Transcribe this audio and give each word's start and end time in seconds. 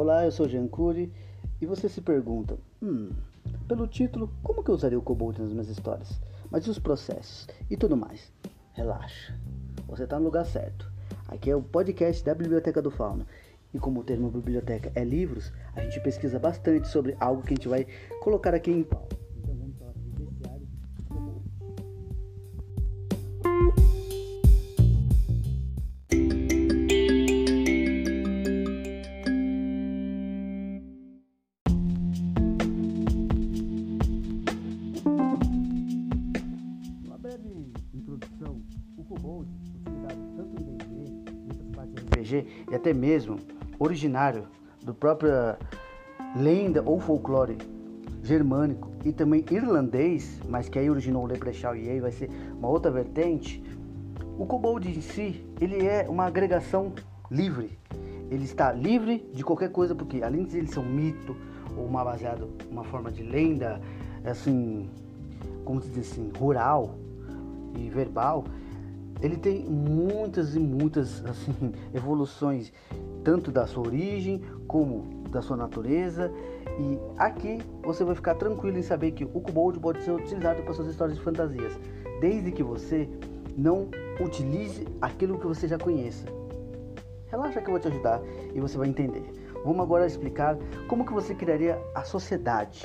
Olá, 0.00 0.24
eu 0.24 0.30
sou 0.30 0.48
Jean 0.48 0.68
Cury 0.68 1.12
e 1.60 1.66
você 1.66 1.88
se 1.88 2.00
pergunta: 2.00 2.56
hum, 2.80 3.10
pelo 3.66 3.84
título, 3.88 4.32
como 4.44 4.62
que 4.62 4.70
eu 4.70 4.74
usaria 4.76 4.96
o 4.96 5.02
Kobold 5.02 5.42
nas 5.42 5.50
minhas 5.50 5.68
histórias? 5.68 6.20
Mas 6.52 6.64
e 6.64 6.70
os 6.70 6.78
processos 6.78 7.48
e 7.68 7.76
tudo 7.76 7.96
mais? 7.96 8.32
Relaxa, 8.74 9.36
você 9.88 10.04
está 10.04 10.16
no 10.16 10.26
lugar 10.26 10.46
certo. 10.46 10.88
Aqui 11.26 11.50
é 11.50 11.56
o 11.56 11.60
podcast 11.60 12.24
da 12.24 12.32
Biblioteca 12.32 12.80
do 12.80 12.92
Fauna. 12.92 13.26
E 13.74 13.78
como 13.80 13.98
o 13.98 14.04
termo 14.04 14.30
biblioteca 14.30 14.92
é 14.94 15.02
livros, 15.02 15.52
a 15.74 15.80
gente 15.80 15.98
pesquisa 15.98 16.38
bastante 16.38 16.86
sobre 16.86 17.16
algo 17.18 17.42
que 17.42 17.54
a 17.54 17.56
gente 17.56 17.66
vai 17.66 17.84
colocar 18.22 18.54
aqui 18.54 18.70
em 18.70 18.84
pauta. 18.84 19.16
E 42.36 42.74
até 42.74 42.92
mesmo 42.92 43.38
originário 43.78 44.44
do 44.82 44.94
próprio 44.94 45.30
lenda 46.36 46.82
ou 46.84 47.00
folclore 47.00 47.56
germânico 48.22 48.90
e 49.04 49.12
também 49.12 49.44
irlandês, 49.50 50.40
mas 50.48 50.68
que 50.68 50.78
aí 50.78 50.90
originou 50.90 51.24
o 51.24 51.26
Leprechaun 51.26 51.76
e 51.76 51.88
aí 51.88 52.00
vai 52.00 52.12
ser 52.12 52.30
uma 52.58 52.68
outra 52.68 52.90
vertente. 52.90 53.62
O 54.38 54.46
kobold 54.46 54.88
em 54.88 55.00
si, 55.00 55.44
ele 55.60 55.86
é 55.86 56.06
uma 56.08 56.26
agregação 56.26 56.92
livre. 57.30 57.78
Ele 58.30 58.44
está 58.44 58.72
livre 58.72 59.28
de 59.32 59.42
qualquer 59.42 59.70
coisa 59.70 59.94
porque 59.94 60.22
além 60.22 60.44
de 60.44 60.58
ele 60.58 60.66
ser 60.66 60.80
um 60.80 60.88
mito 60.88 61.34
ou 61.76 61.86
uma 61.86 62.04
baseado 62.04 62.48
uma 62.70 62.84
forma 62.84 63.10
de 63.10 63.22
lenda, 63.22 63.80
assim, 64.24 64.88
como 65.64 65.80
se 65.80 65.88
diz 65.88 66.12
assim, 66.12 66.30
rural 66.38 66.94
e 67.76 67.88
verbal, 67.88 68.44
ele 69.20 69.36
tem 69.36 69.64
muitas 69.64 70.54
e 70.54 70.60
muitas 70.60 71.24
assim, 71.24 71.72
evoluções, 71.92 72.72
tanto 73.24 73.50
da 73.50 73.66
sua 73.66 73.86
origem 73.86 74.42
como 74.66 75.24
da 75.30 75.42
sua 75.42 75.56
natureza. 75.56 76.32
E 76.78 76.98
aqui 77.18 77.58
você 77.82 78.04
vai 78.04 78.14
ficar 78.14 78.34
tranquilo 78.36 78.78
em 78.78 78.82
saber 78.82 79.12
que 79.12 79.24
o 79.24 79.40
Kobold 79.40 79.80
pode 79.80 80.02
ser 80.02 80.12
utilizado 80.12 80.62
para 80.62 80.72
suas 80.72 80.88
histórias 80.88 81.18
de 81.18 81.24
fantasias, 81.24 81.78
desde 82.20 82.52
que 82.52 82.62
você 82.62 83.08
não 83.56 83.88
utilize 84.20 84.86
aquilo 85.00 85.38
que 85.38 85.46
você 85.46 85.66
já 85.66 85.76
conheça. 85.76 86.26
Relaxa 87.26 87.60
que 87.60 87.68
eu 87.68 87.72
vou 87.72 87.80
te 87.80 87.88
ajudar 87.88 88.22
e 88.54 88.60
você 88.60 88.78
vai 88.78 88.88
entender. 88.88 89.24
Vamos 89.64 89.80
agora 89.80 90.06
explicar 90.06 90.56
como 90.86 91.04
que 91.04 91.12
você 91.12 91.34
criaria 91.34 91.78
a 91.94 92.04
sociedade, 92.04 92.84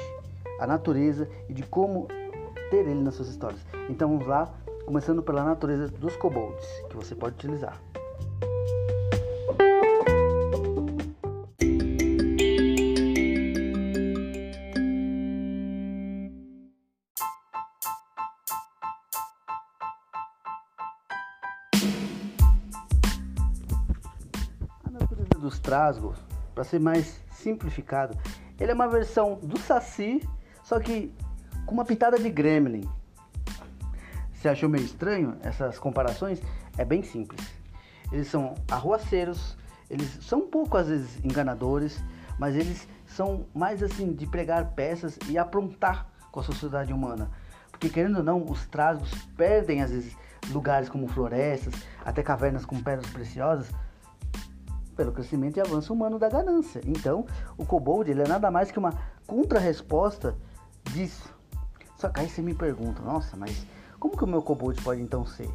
a 0.59 0.65
natureza 0.65 1.29
e 1.47 1.53
de 1.53 1.63
como 1.63 2.07
ter 2.69 2.87
ele 2.87 3.01
nas 3.01 3.13
suas 3.15 3.29
histórias. 3.29 3.61
Então 3.89 4.09
vamos 4.09 4.27
lá, 4.27 4.51
começando 4.85 5.23
pela 5.23 5.43
natureza 5.43 5.87
dos 5.87 6.15
kobolds, 6.17 6.65
que 6.89 6.95
você 6.95 7.15
pode 7.15 7.35
utilizar. 7.35 7.81
A 24.83 24.89
natureza 24.91 25.39
dos 25.39 25.59
trasgos, 25.59 26.17
para 26.53 26.63
ser 26.63 26.79
mais 26.79 27.21
simplificado, 27.31 28.17
ele 28.59 28.71
é 28.71 28.73
uma 28.73 28.87
versão 28.87 29.39
do 29.41 29.57
Saci, 29.59 30.21
só 30.63 30.79
que 30.79 31.13
com 31.65 31.73
uma 31.73 31.85
pitada 31.85 32.19
de 32.19 32.29
gremlin. 32.29 32.87
Você 34.43 34.49
achou 34.49 34.67
meio 34.67 34.83
estranho 34.83 35.37
essas 35.41 35.79
comparações? 35.79 36.41
É 36.77 36.83
bem 36.83 37.01
simples. 37.01 37.39
Eles 38.11 38.27
são 38.27 38.55
arruaceiros, 38.69 39.57
eles 39.89 40.19
são 40.21 40.39
um 40.39 40.49
pouco 40.49 40.75
às 40.75 40.89
vezes 40.89 41.23
enganadores, 41.23 42.03
mas 42.37 42.53
eles 42.53 42.85
são 43.07 43.45
mais 43.55 43.81
assim 43.81 44.11
de 44.11 44.27
pregar 44.27 44.73
peças 44.73 45.17
e 45.29 45.37
aprontar 45.37 46.09
com 46.29 46.41
a 46.41 46.43
sociedade 46.43 46.91
humana. 46.91 47.31
Porque 47.71 47.87
querendo 47.87 48.17
ou 48.17 48.23
não, 48.23 48.43
os 48.43 48.65
trasgos 48.67 49.13
perdem 49.37 49.81
às 49.81 49.91
vezes 49.91 50.13
lugares 50.51 50.89
como 50.89 51.07
florestas, 51.07 51.73
até 52.03 52.21
cavernas 52.21 52.65
com 52.65 52.83
pedras 52.83 53.09
preciosas, 53.11 53.71
pelo 54.93 55.13
crescimento 55.13 55.55
e 55.55 55.61
avanço 55.61 55.93
humano 55.93 56.19
da 56.19 56.27
ganância. 56.27 56.81
Então, 56.85 57.25
o 57.57 57.65
kobold 57.65 58.11
ele 58.11 58.23
é 58.23 58.27
nada 58.27 58.51
mais 58.51 58.71
que 58.71 58.77
uma 58.77 58.91
contrarresposta 59.25 60.35
disso. 60.91 61.33
Só 61.95 62.09
que 62.09 62.19
aí 62.19 62.27
você 62.27 62.41
me 62.41 62.53
pergunta, 62.53 63.01
nossa, 63.01 63.37
mas 63.37 63.65
como 64.03 64.17
que 64.17 64.23
o 64.25 64.27
meu 64.27 64.41
kobold 64.41 64.81
pode 64.81 65.01
então 65.01 65.25
ser? 65.25 65.49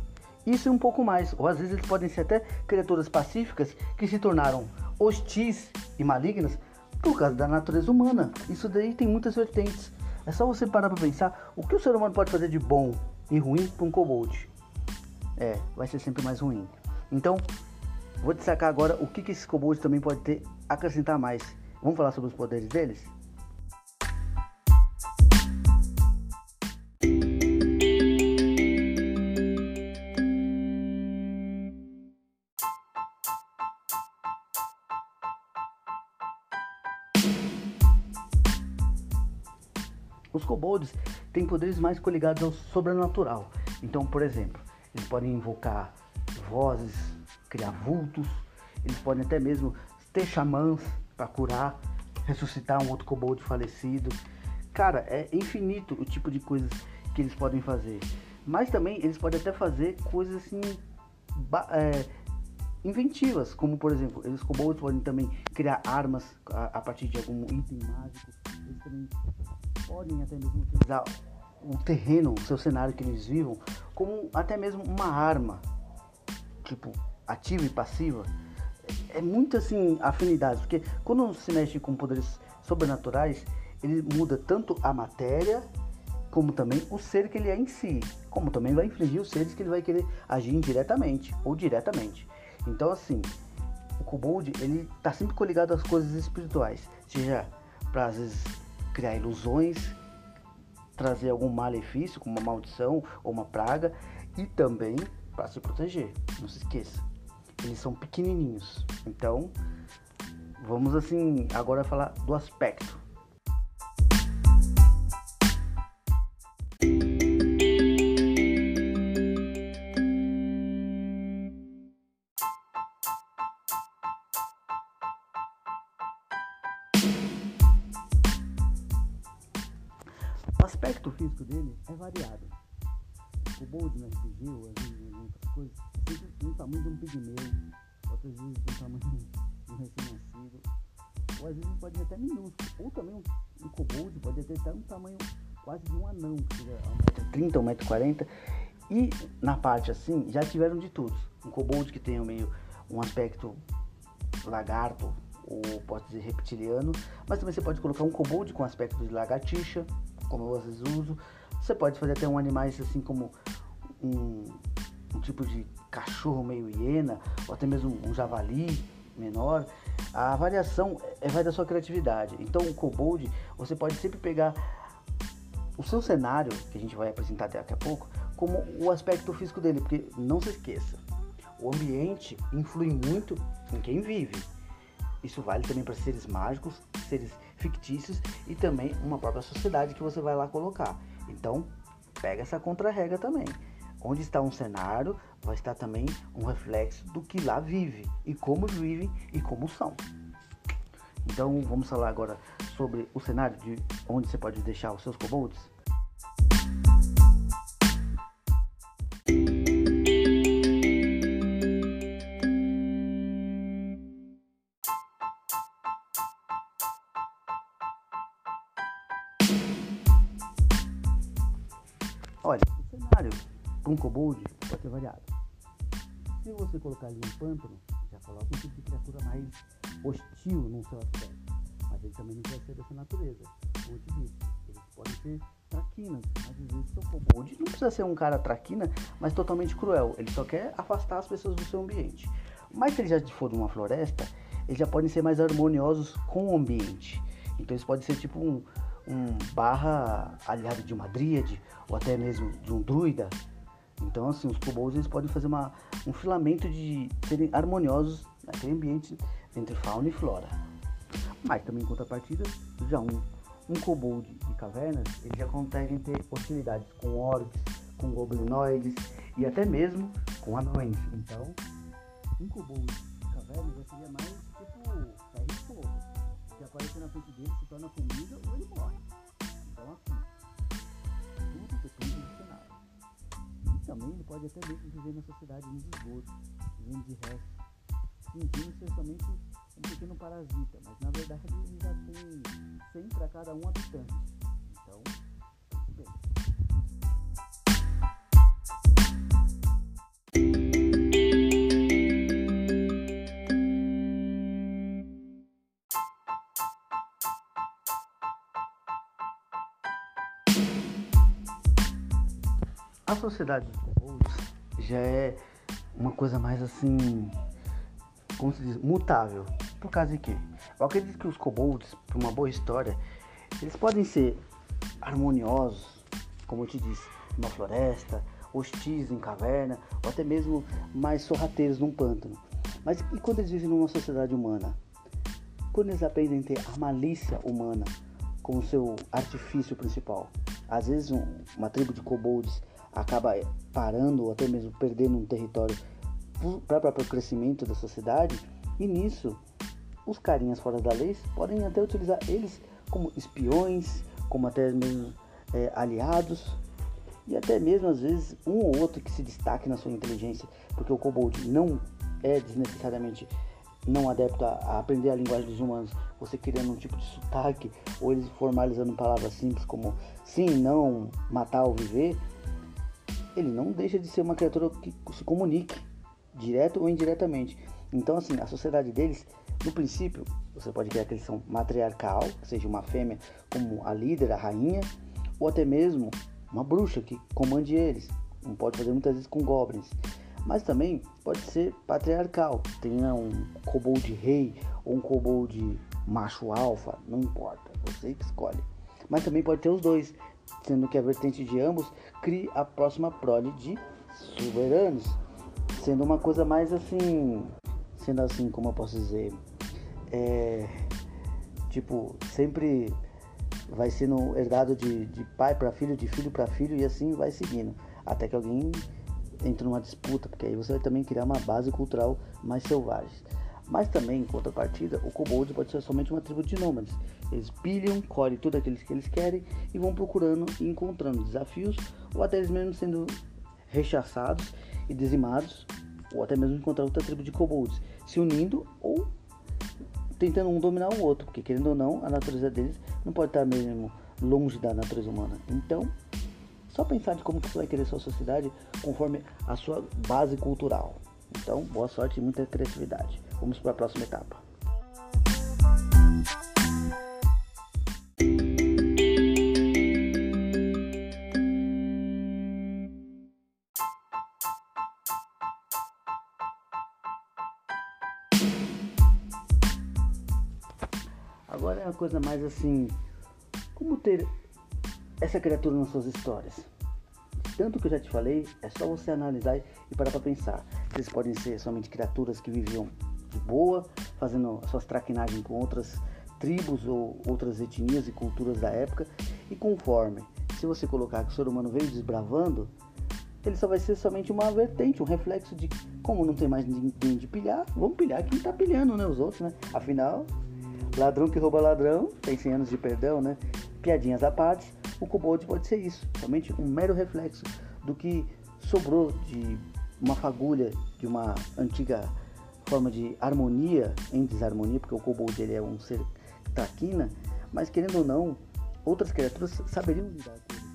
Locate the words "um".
0.71-0.79, 13.85-13.91, 52.83-52.91, 136.89-136.97, 139.73-139.77, 143.15-143.23, 143.65-143.69, 144.71-144.83, 145.93-146.07, 151.45-151.51, 152.89-153.01, 158.05-158.11, 162.29-162.39, 164.03-164.45, 165.15-165.21, 168.07-168.15, 194.41-194.51, 196.35-196.45, 227.25-227.39, 228.47-228.59, 238.05-238.15, 248.39-248.63, 249.07-249.37, 252.73-252.81, 256.07-256.13, 263.01-263.23, 263.69-263.81, 272.41-272.49, 289.25-289.81, 293.55-293.67, 341.11-341.23, 345.17-345.25, 358.47-358.59, 366.73-366.77, 393.15-393.31, 394.97-395.01, 440.49-440.59, 495.03-495.07, 506.61-506.67, 515.63-515.79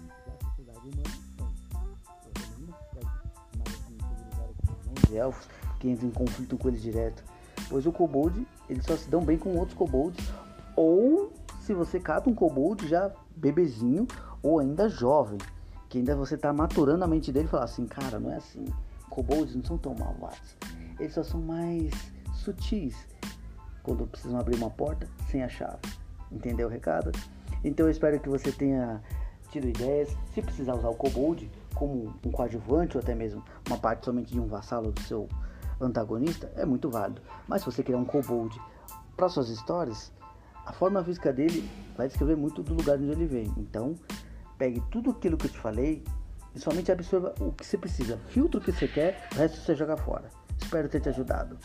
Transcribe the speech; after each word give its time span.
Elfos 5.14 5.48
que 5.80 5.88
entram 5.90 6.10
em 6.10 6.12
conflito 6.12 6.58
com 6.58 6.68
eles 6.68 6.82
direto, 6.82 7.24
pois 7.70 7.86
o 7.86 7.92
kobold 7.92 8.48
eles 8.68 8.84
só 8.84 8.98
se 8.98 9.08
dão 9.10 9.24
bem 9.24 9.38
com 9.38 9.56
outros 9.56 9.78
kobolds 9.78 10.34
ou 10.76 11.32
se 11.62 11.74
você 11.74 12.00
cata 12.00 12.30
um 12.30 12.34
kobold 12.34 12.88
já 12.88 13.12
bebezinho 13.36 14.08
ou 14.42 14.60
ainda 14.60 14.90
jovem, 14.90 15.38
que 15.88 16.00
ainda 16.00 16.16
você 16.16 16.34
está 16.36 16.52
maturando 16.52 17.04
a 17.04 17.08
mente 17.08 17.32
dele 17.32 17.46
e 17.46 17.50
falar 17.50 17.66
assim, 17.66 17.86
cara, 17.86 18.20
não 18.20 18.32
é 18.32 18.38
assim. 18.38 18.66
Kobolds 19.10 19.56
não 19.56 19.64
são 19.64 19.78
tão 19.78 19.94
malvados. 19.94 20.58
Eles 21.00 21.14
só 21.14 21.24
são 21.24 21.42
mais 21.42 21.92
sutis 22.34 23.08
quando 23.82 24.08
precisam 24.08 24.40
abrir 24.40 24.56
uma 24.56 24.70
porta 24.70 25.08
sem 25.30 25.44
a 25.44 25.50
chave. 25.50 25.80
Entendeu 26.32 26.68
o 26.68 26.72
recado? 26.72 27.12
Então 27.64 27.86
eu 27.86 27.92
espero 27.92 28.20
que 28.20 28.30
você 28.30 28.52
tenha 28.52 29.02
tido 29.52 29.68
ideias. 29.68 30.16
Se 30.34 30.42
precisar 30.42 30.76
usar 30.76 30.90
o 30.90 30.96
kobold 30.96 31.50
como 31.76 32.14
um 32.26 32.32
coadjuvante 32.32 32.98
ou 32.98 33.04
até 33.04 33.14
mesmo 33.14 33.44
uma 33.68 33.78
parte 33.78 34.06
somente 34.06 34.34
de 34.34 34.40
um 34.40 34.48
vassalo 34.48 34.92
do 34.92 35.02
seu 35.02 35.28
antagonista, 35.80 36.52
é 36.56 36.66
muito 36.66 36.90
válido. 36.90 37.22
Mas 37.48 37.62
se 37.62 37.66
você 37.66 37.84
criar 37.84 37.98
um 37.98 38.06
kobold 38.06 38.60
para 39.16 39.30
suas 39.30 39.50
histórias, 39.50 40.12
a 40.66 40.72
forma 40.72 41.04
física 41.04 41.32
dele 41.32 41.70
vai 41.96 42.08
descrever 42.08 42.36
muito 42.36 42.64
do 42.64 42.74
lugar 42.74 42.98
onde 42.98 43.12
ele 43.12 43.26
vem. 43.26 43.54
Então, 43.58 43.96
pegue 44.58 44.82
tudo 44.92 45.12
aquilo 45.12 45.38
que 45.38 45.48
eu 45.48 45.52
te 45.52 45.60
falei 45.60 46.04
e 46.56 46.60
somente 46.60 46.92
absorva 46.92 47.34
o 47.40 47.52
que 47.52 47.66
você 47.66 47.78
precisa. 47.78 48.20
Filtra 48.30 48.60
o 48.60 48.64
que 48.64 48.72
você 48.72 48.88
quer, 48.88 49.28
o 49.34 49.38
resto 49.38 49.58
você 49.58 49.76
joga 49.76 49.98
fora. 49.98 50.30
Espero 50.62 50.90
ter 50.90 51.02
te 51.02 51.10
ajudado. 51.10 51.58